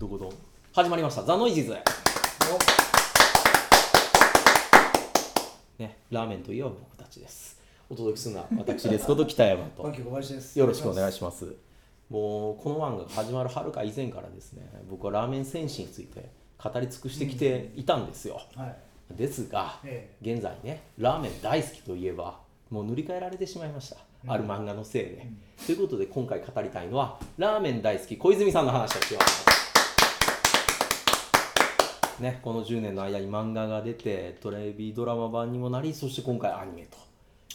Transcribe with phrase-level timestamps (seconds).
[0.00, 0.32] どこどん
[0.72, 1.22] 始まりました。
[1.24, 1.72] ザ・ノイジーズ。
[5.78, 7.60] ねラーメンといえば僕たちです。
[7.90, 9.04] お届けするのは私です。
[9.04, 9.82] こと北山と。
[9.82, 11.54] よろしくお願いしします。
[12.08, 18.58] もうこの漫画が始まるはるか以前からですね僕はラーメン戦士について語り尽くしてきていたんですよ、ます。
[18.58, 19.18] はい。
[19.18, 22.38] ですが、え現在ねラーメン大好きといえば
[22.70, 25.26] もう塗り替えられてしまいました、ある漫画のせいで、
[25.66, 29.59] ということで今回語りたいのはラーメン大好き小泉さんの話をします
[32.20, 32.40] ね。
[32.42, 36.96] この10年の間に漫画が出てテレビドラマ版にもなりそして今回アニメと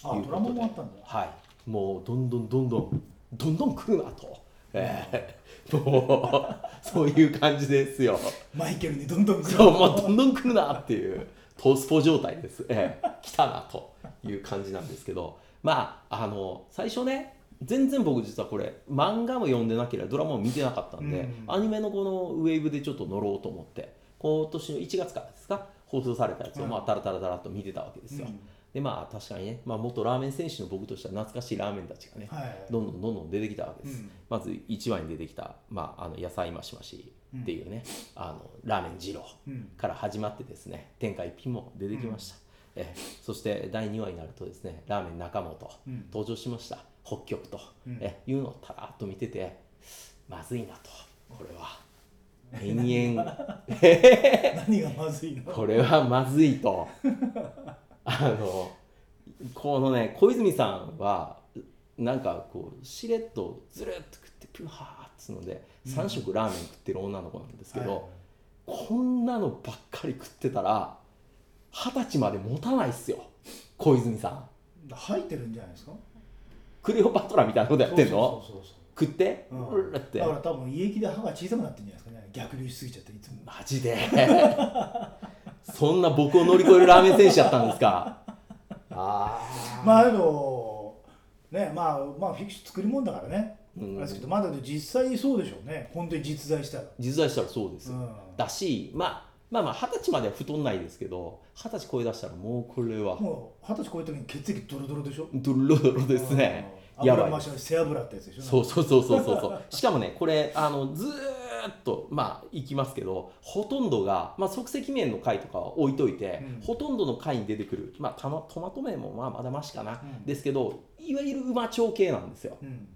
[0.03, 1.01] あドラマもあったんだ。
[1.03, 1.69] はい。
[1.69, 3.01] もうどんどんどんどん
[3.33, 4.37] どんどん来るなと、
[4.73, 8.19] えーもうそういう感じですよ。
[8.53, 9.51] マイケルにどんどん来る。
[9.57, 11.25] そう、もうどんどん来るなっていう、
[11.57, 12.65] トースポ状態です。
[12.69, 13.93] ええ、来たなと
[14.23, 21.53] いう感じなんですけど、まあ、あの、最初ね、全然僕実はこれ、漫画も読んでなければドラマも見てなかったんで、うん。
[21.55, 23.93] アニメのこのウェーブでちょっと乗ろうと思って、
[24.25, 28.25] 今年の1月からですか、放送されたやつを、うんまあ、タラタラタラっと見てたわけですよ。
[28.27, 28.39] うん。
[28.73, 32.65] で、まあ、確かにね、まあ、元ラーメン選手の僕としては懐かしいラーメンたちがね、はい。
[32.71, 34.09] どんどんどんどん出てきたわけです、うん。
[34.27, 37.83] まず1話に出てきた、まあ、あの野菜増し増しっていうね、
[38.15, 42.35] あのラーメン二郎うんから始まってですね天下一品も出てきました、
[42.77, 46.05] えそして第2話になるとですねラーメン中本、うん。
[46.11, 46.79] 登場しました。
[47.03, 47.97] 北極と、うん。
[48.01, 49.59] えいうのをたらっと見てて
[50.27, 50.89] まずいなと。
[51.29, 51.84] これは
[52.61, 53.63] 延々。
[54.67, 55.51] 何がまずいの？
[55.51, 56.87] これはまずいと。
[58.05, 58.71] あの
[59.53, 61.37] このね小泉さんは
[61.97, 68.01] なんかこうしれっとずるっと食ってピュハーっつうので3食ラーメン食ってる女の子なんですけど、はい。
[68.65, 70.97] こんなのばっかり食ってたら
[71.71, 73.23] 二十歳まで持たないっすよ。
[73.77, 74.43] 小泉さん。
[74.93, 75.91] 吐いてるんじゃないですか？
[76.83, 78.43] クレオパトラみたいなことやってんの？
[78.45, 79.75] そうそうそう食って、そう。
[79.75, 82.29] うるってだから多分胃液で歯が小さくなってるんじゃないですかね。
[82.31, 83.37] 逆流しすぎちゃっていつも。
[83.45, 83.97] マジで？
[85.73, 88.17] そんな僕を乗り越えるラーメン選手やったんですか？
[88.97, 89.39] あ
[89.81, 91.01] あまあでも
[91.51, 93.57] ねまあまあフィクション作り物だからね。
[93.77, 95.89] うんあれですけどまだ実際そうでしょうね。
[95.93, 96.83] 本当に実在したら。
[96.97, 105.27] 実在したらそうですよ、うんだし、まあ、まあまあ二十歳までは太んないですけど二十歳超え出したらもうこれはもう二十歳超えた時に血液ドロドロでしょ？
[105.33, 106.84] ドロドロですねうん。
[107.03, 107.41] やばい。
[107.41, 108.41] 背脂ってやつでしょ？
[108.41, 109.61] そうそうそうそうそうそう。
[109.69, 116.61] しかもねこれあのずーっとまあいきますけどほとんどが、まあ、即席麺の回とかは置いといて、うん。
[116.61, 120.25] ほとんどの回に出てくる、まあ、たまトマト麺もまあまだましかな、うん。
[120.25, 122.57] ですけどいわゆるうま調系なんですよ。
[122.61, 122.87] うん。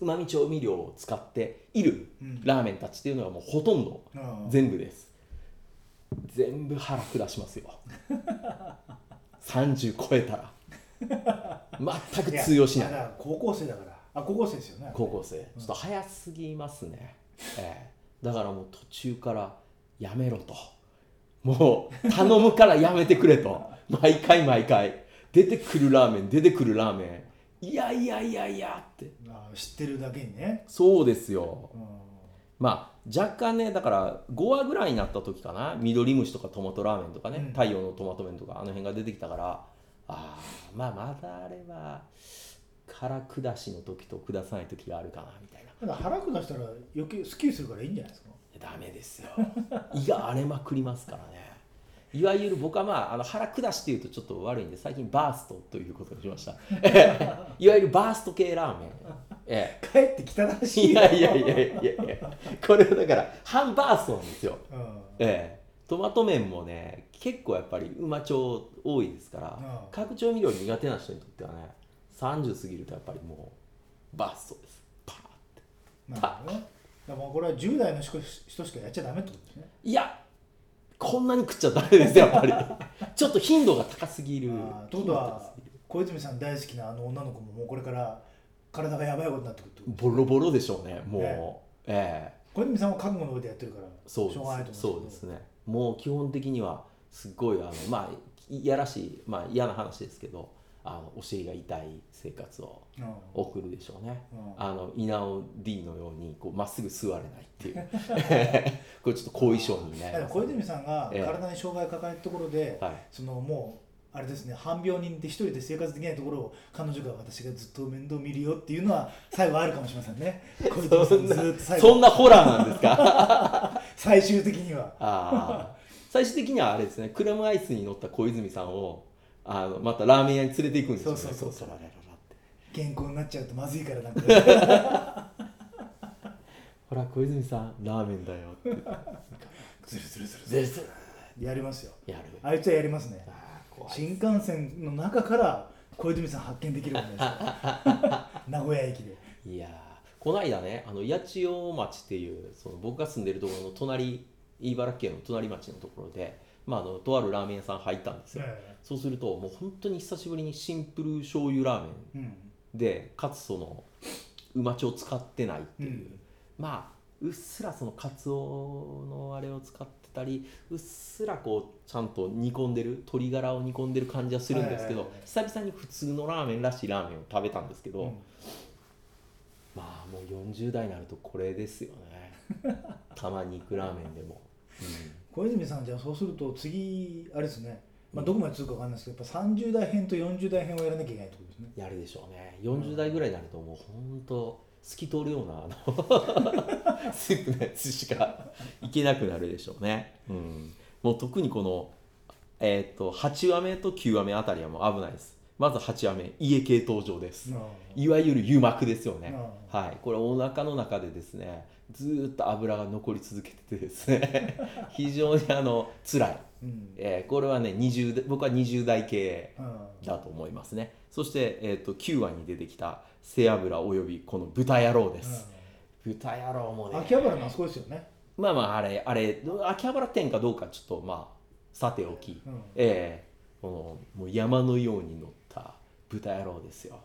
[0.00, 2.40] うまみ調味料を使っているうん。
[2.44, 4.50] ラーメンたちっていうのはもうほとんどうん。
[4.50, 5.12] 全部です。
[6.32, 7.70] 全部腹下しますよ。
[9.42, 10.50] 30超えたら
[11.78, 13.10] 全く通用しない。
[13.18, 13.94] 高校生だから。
[14.14, 14.92] あ高校生ですよね。
[14.94, 15.36] 高校生。
[15.36, 17.16] ちょっと早すぎますね、
[17.58, 17.90] え
[18.22, 18.24] え。
[18.24, 19.54] だからもう途中から
[19.98, 20.54] やめろと。
[21.42, 23.70] もう頼むからやめてくれと。
[23.90, 25.04] 毎回毎回。
[25.32, 27.24] 出てくるラーメン出てくるラーメ
[27.60, 27.66] ン。
[27.66, 29.10] いやいやいやいやって。
[29.28, 31.70] あ知ってるだけにね、そうですよ。
[31.74, 31.80] うん。
[32.60, 35.76] まあ若干ねだから5話ぐらいになった時かな。
[35.80, 37.46] 緑虫とかトマトラーメンとかね、うん。
[37.48, 39.44] 太陽のトマト麺とかあの辺が出てきたから。
[40.06, 40.38] ああ
[40.74, 42.02] まあまだあれば
[42.92, 45.70] 腹下しの時と下さない時があるかなみたいな。
[45.80, 46.60] ただ腹下したら
[46.94, 48.30] 余計スッキリするからいいんじゃないですか？
[48.60, 49.28] ダメですよ。
[49.94, 51.44] 胃が荒れまくりますからね。
[52.12, 56.52] いわゆる僕はまああの腹下しっていうとちょっと悪いんで最近バーストということにしました。
[57.58, 58.90] いわゆるバースト系ラーメン。
[59.46, 61.00] え帰ってきたらえしいよ。
[61.02, 62.30] いやいやいやいやいや。
[62.66, 64.56] これはだから半バーストなんですよ。
[64.72, 65.00] うん。
[65.18, 71.70] ええトマト麺もね結構やっぱりうま調多いですからうん各調味料苦手な人にとってはね
[72.18, 73.52] 30過ぎるとやっぱりも
[74.14, 74.82] うバーストです。
[75.04, 75.20] パーっ
[75.54, 75.62] て
[76.08, 76.66] なるほどね。
[77.06, 79.68] だからもうこれは10代の人人しかやっちゃダメってことですね。
[79.82, 80.20] いや
[80.98, 82.52] こんなに食っちゃダメですやっぱり。
[83.14, 84.52] ちょっと頻度が高すぎる。
[84.54, 85.52] ってことは
[85.88, 88.20] 小泉さん大好きなあの女の子ももうこれから
[88.72, 91.28] 体がやばいことになってくるってことボロボロでしょうねもう、ね。
[91.86, 92.44] ええ。
[92.54, 98.14] 小泉さんは覚悟の上でやってるからそうしょうがないと思うんですそうですねもう基本的にはすごいあのまあ
[98.50, 100.52] いやらしい、まあ、嫌な話ですけど
[100.86, 102.82] あのお尻が痛い生活を
[103.32, 107.88] 送るでしょうね、うんあの稲尾 D のようにこうまっすぐ座れないっていう。
[109.02, 110.26] これちょっと後遺症にうん、ね。
[110.28, 111.24] 小泉さんがええ。
[111.24, 113.06] 体に障害を抱えたところで、はい。
[113.10, 113.83] そのもう
[114.16, 120.40] あれですね半病人で一人で生活できないところを彼女が私がずっと面倒見るよっていうのは最後あるかもしれませんね。
[121.80, 123.82] そんなホラーなんですか？
[123.96, 124.94] 最終的には。
[125.00, 125.84] あー。
[126.12, 129.02] 最終的にはあれですねクラムアイスに乗った小泉さんを
[129.44, 131.18] あのまたラーメン屋に連れて行くんですよね。
[131.18, 131.68] そうそうそう
[132.72, 135.26] 健康になっちゃうとまずいからなんか。
[136.88, 138.70] ほら小泉さんラーメンだよって。
[139.86, 140.90] ずるずるずるず全然る。
[141.46, 141.92] やりますよ。
[142.06, 142.24] やる。
[142.42, 143.26] あいつはやりますね
[143.88, 147.30] 新幹線の中から小泉さん発見できるわけですよ
[148.48, 149.16] 名古屋駅で。
[149.46, 149.70] いやー
[150.18, 154.26] この間ねあの八千代町っていうその僕が住んでるところの隣
[154.60, 162.34] 茨城県の隣町のところで、まあ、あのとあるラーメン屋さん入ったんですよ、えそうするともう本当に久しぶりにシンプル醤油ラーメンえうん。
[162.74, 163.84] でかつその
[164.54, 166.20] うまちを使ってないっていう、うん。
[166.58, 178.12] まあうっすらそのカツオのあれを使ってたりうっすらこうちゃんと煮込んでる鶏ガラを煮込んでる感じはするんですけど、久々に普通のラーメンらしいラーメンを食べたんですけど、うん。
[179.74, 182.32] まあもう40代になるとこれですよね。
[183.14, 184.40] たまに肉ラーメンでも、
[185.32, 187.80] 小泉さんじゃあそうすると次あれですね、
[188.12, 191.72] まあ、どこまで続くかわかんないですけどやっぱ30代編と40代編をやらなきゃいけないってことですね。
[191.76, 192.58] やるでしょうね。
[192.62, 198.38] 40代ぐらいになるともう本当透き通るようなあの スープのやつしか
[198.82, 201.90] いけなくなるでしょうね、うん、もう特にこの
[202.60, 205.36] えっ、と8話目と9話目あたりはもう危ないです。
[205.58, 207.52] まず8話目家系登場です。
[207.54, 207.58] あ
[207.94, 209.34] いわゆる油膜ですよね。
[209.70, 209.98] あはい。
[210.02, 214.56] これお腹の中でですねずーっと油が残り続けててですね
[214.96, 216.94] 非常にあの辛い、うん。
[216.96, 220.94] えーこれはね20代僕は20代系あだと思いますね。
[221.10, 225.46] そして、えー、と9話に出てきた背脂およびこの豚野郎です、
[226.04, 226.98] 豚野郎もね。
[226.98, 231.34] 秋葉原のあそこですよね、まあまああれあれ秋葉原店かどうかちょっとまあ
[231.72, 232.62] さておき、うん。
[232.74, 235.74] ええこのもう山のように乗った
[236.10, 236.98] 豚野郎ですよ。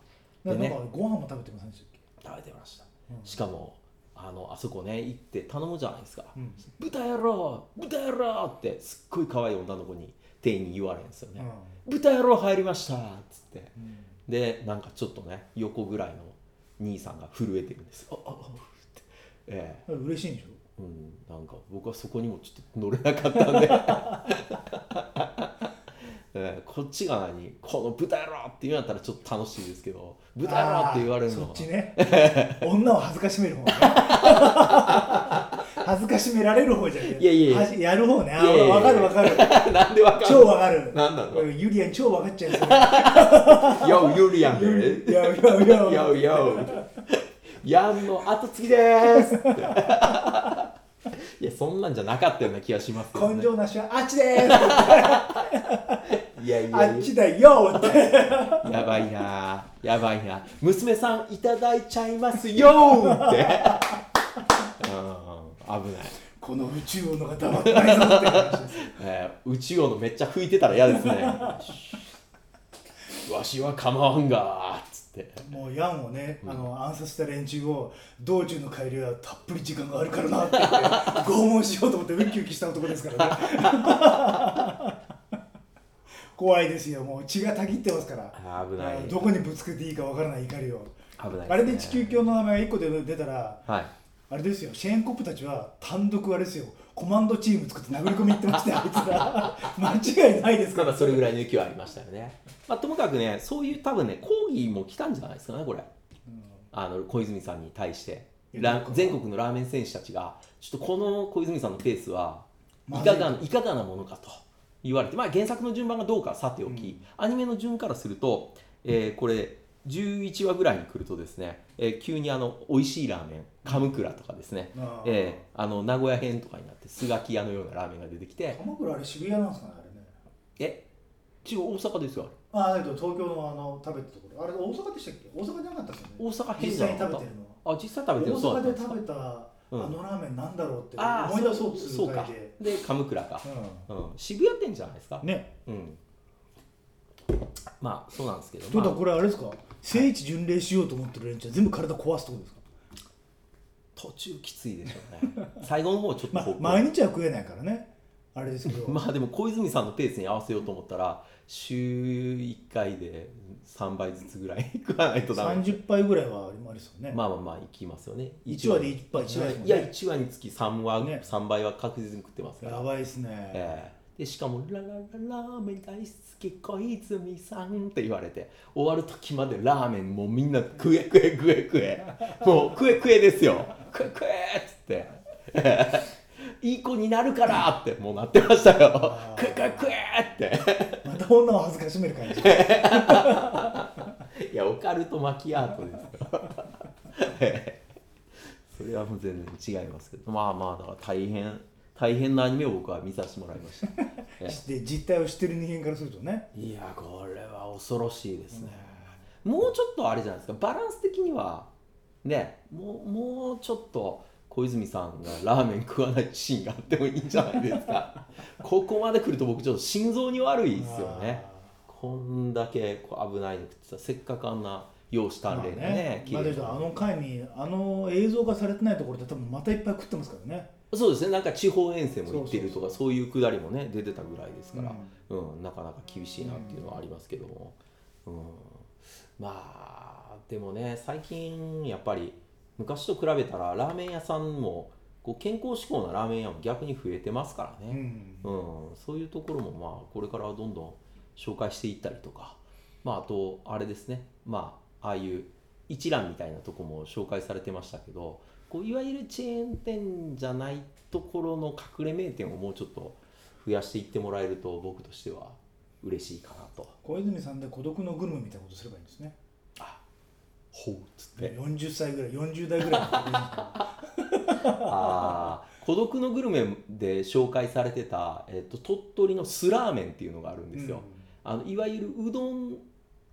[0.43, 0.69] でね。
[0.91, 2.27] ご飯も食べてませんでしたっけ？
[2.27, 2.83] 食べてました。
[3.11, 3.25] うん。
[3.25, 3.75] しかも
[4.21, 11.41] あのあそこね行って頼むじゃないですか、うん豚野郎豚野郎ってすっごい可愛い女の子に店員に言われるんですよね、
[11.87, 12.99] 豚野郎入りましたっ
[13.29, 13.71] つって。
[13.77, 13.97] うん。
[14.29, 16.15] でなんかちょっとね横ぐらいの
[16.79, 18.19] 兄さんが震えてるんですよ。
[18.25, 18.47] あああっ
[18.95, 19.01] て。
[19.47, 19.91] ええ。
[19.91, 20.47] うん、嬉しいんでしょ？
[20.79, 23.69] うんなんか僕はそこにもちょっと乗れなかったんで、え
[24.48, 24.48] え
[26.79, 31.93] こっちが何この豚野郎って言うんやったらちょっと楽しいですけど豚野郎って言われるのそっちね。
[32.63, 33.73] 女を恥ずかしめる方ね。
[35.85, 37.95] 恥ずかしめられる方じゃねいやいやいや。
[37.95, 38.31] る方ね。
[38.31, 39.73] あいやいや分かる分かる。
[39.73, 40.93] なんでわかん超分かる。
[40.93, 41.45] なんなのう？
[41.47, 42.49] んユリアン超分かっちゃ
[43.85, 43.89] う。
[43.89, 46.59] よよユリアンでいやいやいやよよ
[47.65, 49.35] ヤンの後継ぎです
[51.41, 56.18] いやそんなんじゃなかったような気がしますけど、ね、根性なしはあっちでーい
[56.49, 56.85] やいすや。
[56.85, 57.87] いあっちだよって。
[57.87, 59.63] や やばいな。
[59.81, 60.41] やばいな。
[60.61, 63.47] 娘さんいただいちゃいますよーって。
[64.91, 65.29] うん。
[65.69, 66.01] 危ない、
[66.41, 71.13] この宇宙のが黙ってないぞって話です えー、宇宙王のめっちゃ吹いてたら嫌ですね。
[73.31, 75.31] わしは構わんがーっつって。
[75.51, 83.37] もうヤンをね、あの暗殺した連中を道中の帰りはたっぷり時間があるからなって言って拷問しようと思ってウキウキした男ですからね
[86.39, 87.03] 怖いですよ。
[87.03, 88.65] もう血がたぎってますから。
[88.65, 89.09] 危ない。
[89.09, 90.87] どこにぶつけていいかわからない怒りを。
[91.21, 91.45] 危ないすね。
[91.49, 93.85] あれで地球鏡の名前が1個で出たらはい。
[94.29, 94.73] あれですよ。
[94.73, 96.63] シェーンコップたちは単独あれですよ。
[96.95, 99.57] コマンドチーム作って殴り込み行ってましたよあいつら。
[100.15, 100.85] 間違いないですから。
[100.87, 102.39] まだそれぐらいの勢いはありましたよね、
[102.69, 105.83] まあ、ともかくねそういう多分ね抗議も来たんじゃないですかねこれ。
[106.71, 108.29] あの小泉さんに対して。
[108.53, 112.45] 全国のラーメン選手たちがちょっとこの小泉さんのペースは
[112.89, 112.93] い。
[113.03, 114.31] かがいかがなものかと
[114.83, 119.57] 言われて、まあ、原作の順番がどうかはさておき、アニメの順からすると、えーこれ
[119.87, 130.05] 11話ぐらいに来るとですね、えー急にあの美味しいラーメンカムクラとかですね、あーえーあの名古屋編とかになってスガキ屋のようなラーメンが出てきて鎌倉あれ渋谷なんですかねあれね。
[130.59, 130.85] え
[131.49, 132.63] 違う大阪ですよあれ。
[132.63, 134.43] ああだけど東京のあの食べたところ。
[134.43, 135.31] あれ大阪でしたっけ？
[135.39, 136.13] 大阪じゃなかったですよね。
[136.19, 137.17] 大阪編実じゃなかった。
[137.17, 139.13] 際に食べてるのあ実際食べてる大阪で食べた
[139.71, 139.91] あうん。
[139.91, 143.41] のラーメンなんだろうって思い出そうとすそうかる回ででカムクラか、
[143.89, 145.19] ううん、渋谷店じゃないですか？
[145.23, 145.53] んね。
[145.67, 145.97] うん。
[147.81, 148.99] まあそうなんですけど、ということはまあ。
[148.99, 149.51] これあれですか？
[149.81, 153.11] 聖地巡礼しようと思ってる連中は全部体壊すってことですか？
[153.95, 154.99] 途中きついでしょ
[155.35, 155.49] うね。
[155.61, 157.87] 最後の方ちょっとま毎日は食えないからね
[158.35, 163.29] あれですけど まあでも小泉さんのペースに合わせようと思ったら週1回で
[163.65, 165.61] 3倍ずつぐらい 食わないとダメ。
[165.61, 167.11] 30杯ぐらいはありますよね。
[167.15, 168.31] まあまあまあいきますよね。
[168.45, 171.21] 一話で一杯一じゃないね話いや1話につき3話、ね。
[171.23, 172.77] 3倍は確実に食ってますから。
[172.77, 173.99] やばいですね、ええ。
[174.19, 176.05] でしかも「ララララーメン大好
[176.39, 182.05] き小泉さん」って言われて終わる時までラーメンもうみんな食え食え食え食え。
[182.45, 183.65] もう食え食えですよ。
[183.93, 184.93] 食え食えっつって。
[185.53, 186.18] ええ
[186.61, 188.91] いい子になるからってもうなってましたよ。
[188.93, 189.41] あー。
[189.41, 190.57] 食え食え食えっ
[191.01, 191.01] て。
[191.07, 192.41] また女を恥ずかしめる感じ。
[194.53, 196.09] いやオカルトマキアートですよ。
[197.41, 197.79] ええ
[198.77, 200.31] それはもう全然違いますけど。
[200.31, 201.59] まあまあだから大変
[201.99, 203.87] 大変なアニメを僕は見させてもらいました、
[204.39, 206.47] えで実態を知ってる人間からするとね。
[206.57, 208.69] えいやこれは恐ろしいですね、
[209.43, 210.53] もうちょっとあれじゃないですか。
[210.59, 211.67] バランス的には
[212.23, 218.25] ねもうもうちょっと小泉さんがラーメン食わないシーンがあってもいいんじゃないですか。
[218.61, 221.45] ここまで来ると僕ちょっと心臓に悪いですよね。
[221.87, 230.69] こんだけこう危ないの食ってたらせっかくあんな容姿まあ鍛錬でねまあだけどあの回にあの映像化されてないところで多分またいっぱい食ってますからね。
[230.93, 231.29] そうですね。
[231.29, 234.91] なんか地方遠征も行ってるとかそういうくだりもね出てたぐらいですから、
[235.29, 237.73] ううんなかなか厳しいなっていうのはありますけども、
[238.25, 238.33] うん。
[239.39, 242.33] まあでもね最近やっぱり
[242.79, 244.89] 昔と比べたらラーメン屋さんも
[245.21, 248.37] こう健康志向なラーメン屋も逆に増えてますからうね、ん。
[248.43, 248.49] う
[248.93, 248.95] ん。
[248.95, 250.93] そういうところもまあこれからどんどん
[251.35, 252.55] 紹介していったりとか、
[253.03, 254.25] まあ、あとあれですね。
[254.45, 255.43] まあああいう
[255.89, 260.81] 一覧みたいなとこも紹介されてましたけどこういわゆるチェーン店じゃない
[261.11, 263.15] ところの隠れ名店をもうちょっと
[263.65, 265.47] 増やしていってもらえると僕としては
[266.03, 266.87] 嬉しいかなと。
[267.03, 269.35] 小泉さんで孤独のグルメみたいなことすればいいんですね
[270.93, 271.51] ほうっつって。
[271.53, 273.01] 40歳ぐらい40代ぐらい
[274.63, 281.01] あー孤独のグルメで紹介されてた、えっと鳥取のスラーメンっていうのがあるんんですよ、
[281.43, 282.77] あのいわゆるうどん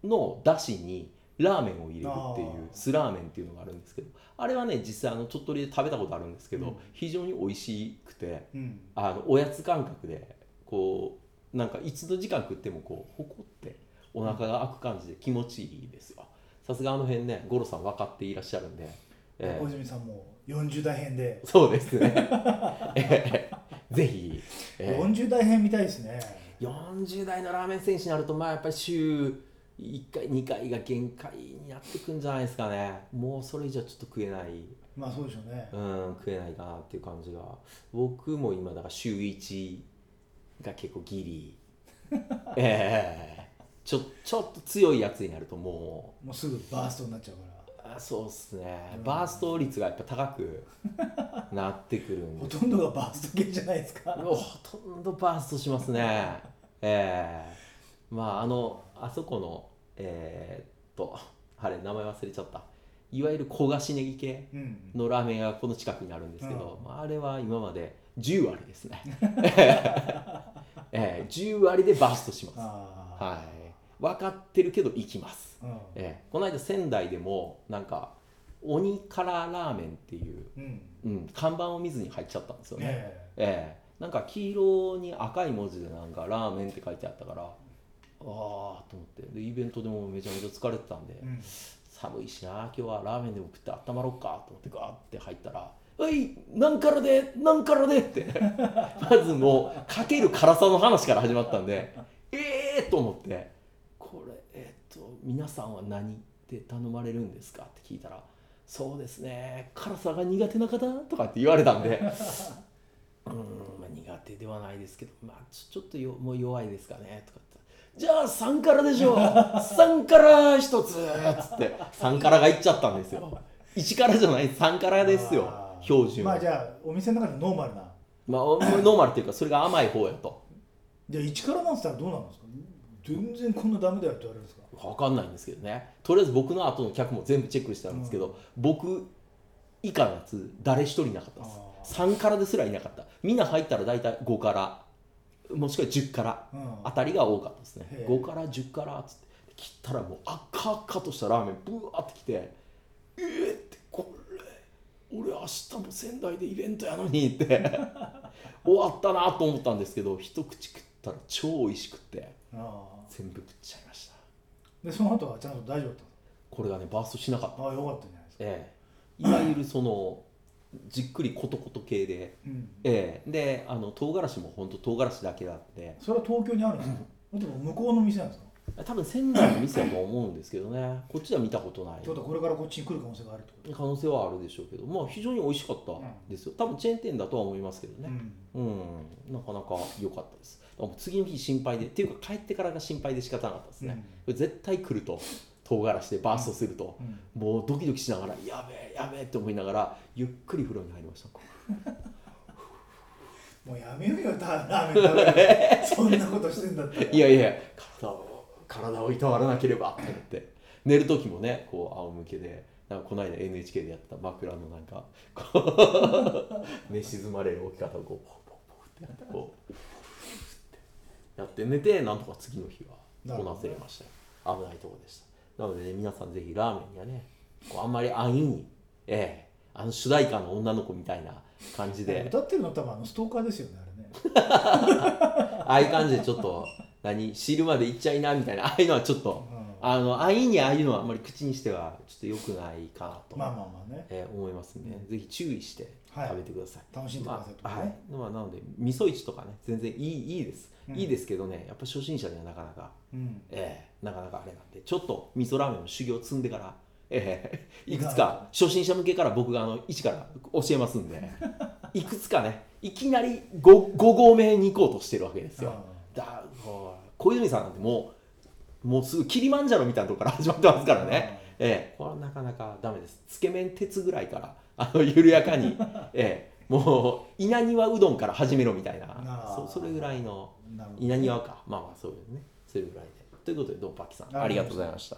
[0.02, 2.68] のだしにラーメンを入れるっていうあー。
[2.72, 4.08] スラーメンっていうのがあるんですけど
[4.38, 6.76] あれはね実際あの鳥取で食べたことあるんですけど、うん。
[6.94, 8.60] 非常に美味しくてうん。
[8.60, 11.18] うんあのおやつ感覚でこ
[11.52, 13.76] うなんかいつの時間食ってもこうほこって
[14.14, 16.10] お腹が開く感じで気持ちいいです。
[16.10, 16.15] よ
[16.66, 18.88] さすがあの辺ね五郎さん分かっていらっしゃるんで、
[19.38, 19.62] ええ。
[19.62, 21.40] 小泉さんも40代編で。
[21.44, 22.12] そうですね。
[22.96, 23.94] ええ。
[23.94, 24.42] ぜひ、
[24.80, 25.02] ええ。
[25.02, 26.20] 40代編見たいですね。
[26.60, 29.28] 40代のラーメン選手になるとまあやっぱり週
[29.78, 33.06] 1回2回が限界になってくんじゃないですかね。
[33.12, 34.64] もうそれ以上ちょっと食えない。
[34.96, 35.68] まあそうでしょうね。
[35.72, 37.40] うん食えないかなっていう感じが。
[37.92, 39.80] 僕も今だから週1
[40.62, 41.58] が結構ギリ。
[42.56, 43.45] ええ
[43.86, 47.42] ちょちょっと強いやつになるとももうすぐバーストになっちゃうか
[47.84, 47.92] ら。
[47.92, 48.94] うあそうっすね。
[48.96, 49.04] うん。
[49.04, 50.64] バースト率がやっぱ高く
[51.52, 52.42] なってくるんで。
[52.42, 54.10] ほとんどがバースト系じゃないですか。
[54.12, 56.00] ほとんどバーストしますね。
[56.82, 57.56] ええ。
[58.10, 60.66] まああのあそこのえーっ
[60.96, 61.16] と
[61.56, 62.62] あれ名前忘れちゃった。
[63.12, 64.76] いわゆる焦がしネギ系うん。
[64.96, 66.84] のラーメンがこの近くにあるんですけど、うん。
[66.84, 69.00] まあ、あれは今まで10割ですね、
[70.90, 71.26] ええ。
[71.28, 72.54] 10割でバーストします。
[72.58, 73.65] ああはい
[74.00, 75.70] 分かってるけど行きます、うん。
[75.94, 76.24] ええ。
[76.30, 78.14] この間仙台でもなんか
[78.62, 80.82] 鬼辛ラーメンっていう、うん。
[81.04, 82.92] うん、看板を見ずに入っちゃったんですよね、ね
[83.36, 83.76] え。
[83.76, 88.82] えなんか黄色に赤い文字でなんかラーメンって書いてあったからああと思っ
[89.16, 89.22] て。
[89.32, 91.40] でイベントでもめちゃめちゃ疲れてたんで、うん。
[91.96, 98.26] 寒いしな今日はラーメンでも食って温まろうかと思ってガーって入ったら「おい何からで何からで」って。
[99.00, 101.94] まずもうかける辛さの話から始まったんで
[102.32, 102.38] え
[102.80, 103.55] えー、と思って「これえっと
[105.22, 106.16] 皆さんは何？
[106.50, 108.22] で頼まれるんですか?」って聞いたら
[108.66, 110.78] 「そうですね辛さが苦手な方?」
[111.10, 111.98] とかって言われたんで。
[113.26, 113.36] うーん
[113.80, 117.24] まあ、苦手ではないですけど、まあ、ちょっとよもう弱いですかね？
[117.26, 117.58] とかって
[117.96, 119.16] じゃあ3からでしょう。
[119.16, 123.36] 3から一つっつって3からがいっちゃったんですよ。
[123.74, 126.24] 1からじゃない3からですよ標準。
[126.24, 127.82] はまあじゃあお店の中でノーマルな。
[128.28, 130.42] まあ、 ノーマルっていうかそれが甘い方やと。
[131.10, 132.46] じゃあ1からなんつったらどうなんですか？
[133.06, 134.62] 全然こんなダメだよって言われるんですか？
[134.88, 135.94] 分かんないんですけどね。
[136.02, 139.06] とりあえず僕の後の客も全部チェックしたんですけど、僕
[139.82, 141.98] 以下のやつ誰一人いなかったです。
[141.98, 143.04] あ3からですらいなかった。
[143.22, 144.82] みんな入ったら大体5から
[145.54, 146.74] もしくは10からうん。
[146.84, 147.86] あたりが多かったですね。
[147.92, 148.06] へえ。
[148.08, 149.26] 5から10からっつって。
[149.56, 152.50] 切ったらもう赤々としたラーメンブワーってきて
[153.16, 154.14] えー、ってこ
[155.10, 157.46] れ俺明日も仙台でイベントやのにって。
[158.66, 162.28] 終わったなと思ったんですけど一口食ったら超美味しくって。
[162.52, 164.14] あ全部食っちゃいました。
[164.84, 166.02] ーでその後はちゃんと大丈夫だった
[166.50, 167.56] これがねバーストしなかった。
[167.56, 168.74] かああよかったんじゃないですかえ
[169.18, 169.28] え。
[169.28, 170.22] いわゆるその
[170.88, 172.38] じっくりコトコト系で。
[172.46, 172.68] うん。
[172.84, 173.30] ええ。
[173.30, 175.96] であの唐辛子も本当唐辛子だけだって。
[176.00, 176.96] それは東京にあるんですか
[177.34, 178.46] でも向こうの店なんですか？
[178.84, 181.00] 多分仙台の店だと思うんですけどね。
[181.08, 181.98] こっちでは見たことない。
[181.98, 183.74] ってことはこれからこっちに来る可能性があるってこと？
[183.74, 185.92] 可能性はあるでしょうけどまあ非常に美味しかった
[186.28, 186.54] ですよ。
[186.58, 188.10] 多分チェーン店だとは思いますけどね。
[188.54, 188.78] うん、
[189.32, 195.20] なかなか良かったですもう次の日心配でっていうか帰ってからが心配で仕方なかったですね、これ絶対来ると
[195.64, 197.42] 唐辛子でバーストすると、うん。
[197.42, 201.28] もうドキドキしながらやべえやべえって思いながらゆっくり風呂に入りました。
[203.64, 205.32] もうやめようよたラーメン食べる
[205.86, 207.10] そんなことしてんだったら。
[207.10, 207.52] いやいや
[208.00, 210.54] 体を体をいたわらなければと思って。
[210.84, 215.04] 寝る時もねこう仰向けでなんかこの間 NHK でやった枕のなんか
[215.34, 216.64] こう
[216.94, 219.95] 寝静まれる置き方をこうポフポフポフってやってこうって
[221.36, 224.56] やって寝てなんとか次の日はこなせれましたよ。
[224.58, 225.20] 危ないところでし
[225.56, 225.62] た。
[225.62, 227.24] なのでね皆さんぜひラーメンにはね
[227.68, 228.66] こうあんまり安易に
[229.06, 231.32] ええあの主題歌の女の子みたいな
[231.76, 232.24] 感じで。
[232.28, 234.10] 歌ってるの多分あのストーカーですよねあれね。
[234.40, 236.64] ああいう感じでちょっと
[237.02, 239.66] 何知るまで行っちゃいなみたいなああいうのはちょっと、うん。
[239.82, 244.06] あの安易にああいうのはあんまり口にしてはちょっと良くないかなと、まあまあまあね。
[244.08, 244.90] えー思いますん。
[244.90, 247.94] で、ぜひ注意してはい食べてください、楽しんでくださいとまあ、はい。
[248.10, 250.96] まあ、なので味噌市とかね全然いいいいです、うん。
[250.96, 253.42] いいですけどねやっぱ初心者にはなかなかうん。
[253.50, 256.74] ええなかなかあれなんでちょっと味噌ラーメンの修行を積んでから、
[257.10, 261.32] ええいくつか初心者向けから僕があの一から教えますんで
[261.94, 265.72] いくつかねいきなり 5, 5合目に行こうとしてるわけですよ。
[265.72, 266.44] あだ
[267.18, 268.12] 小泉さんなんても
[268.84, 273.20] うもうすぐキリマンジャロみたいなところから始まってますからね、ええこれはなかなかダメです。
[273.26, 275.76] つけ麺鉄ぐらいからあの緩やかに、
[276.12, 279.06] ええもう稲庭うどんから始めろみたいな。
[279.08, 280.52] あそそれぐらいの
[280.98, 281.62] 稲庭か。
[281.66, 282.42] まあまあそういうね。
[282.66, 283.10] それぐらいで。
[283.44, 284.36] ということでドンパキさん。
[284.36, 285.16] ありがとうございました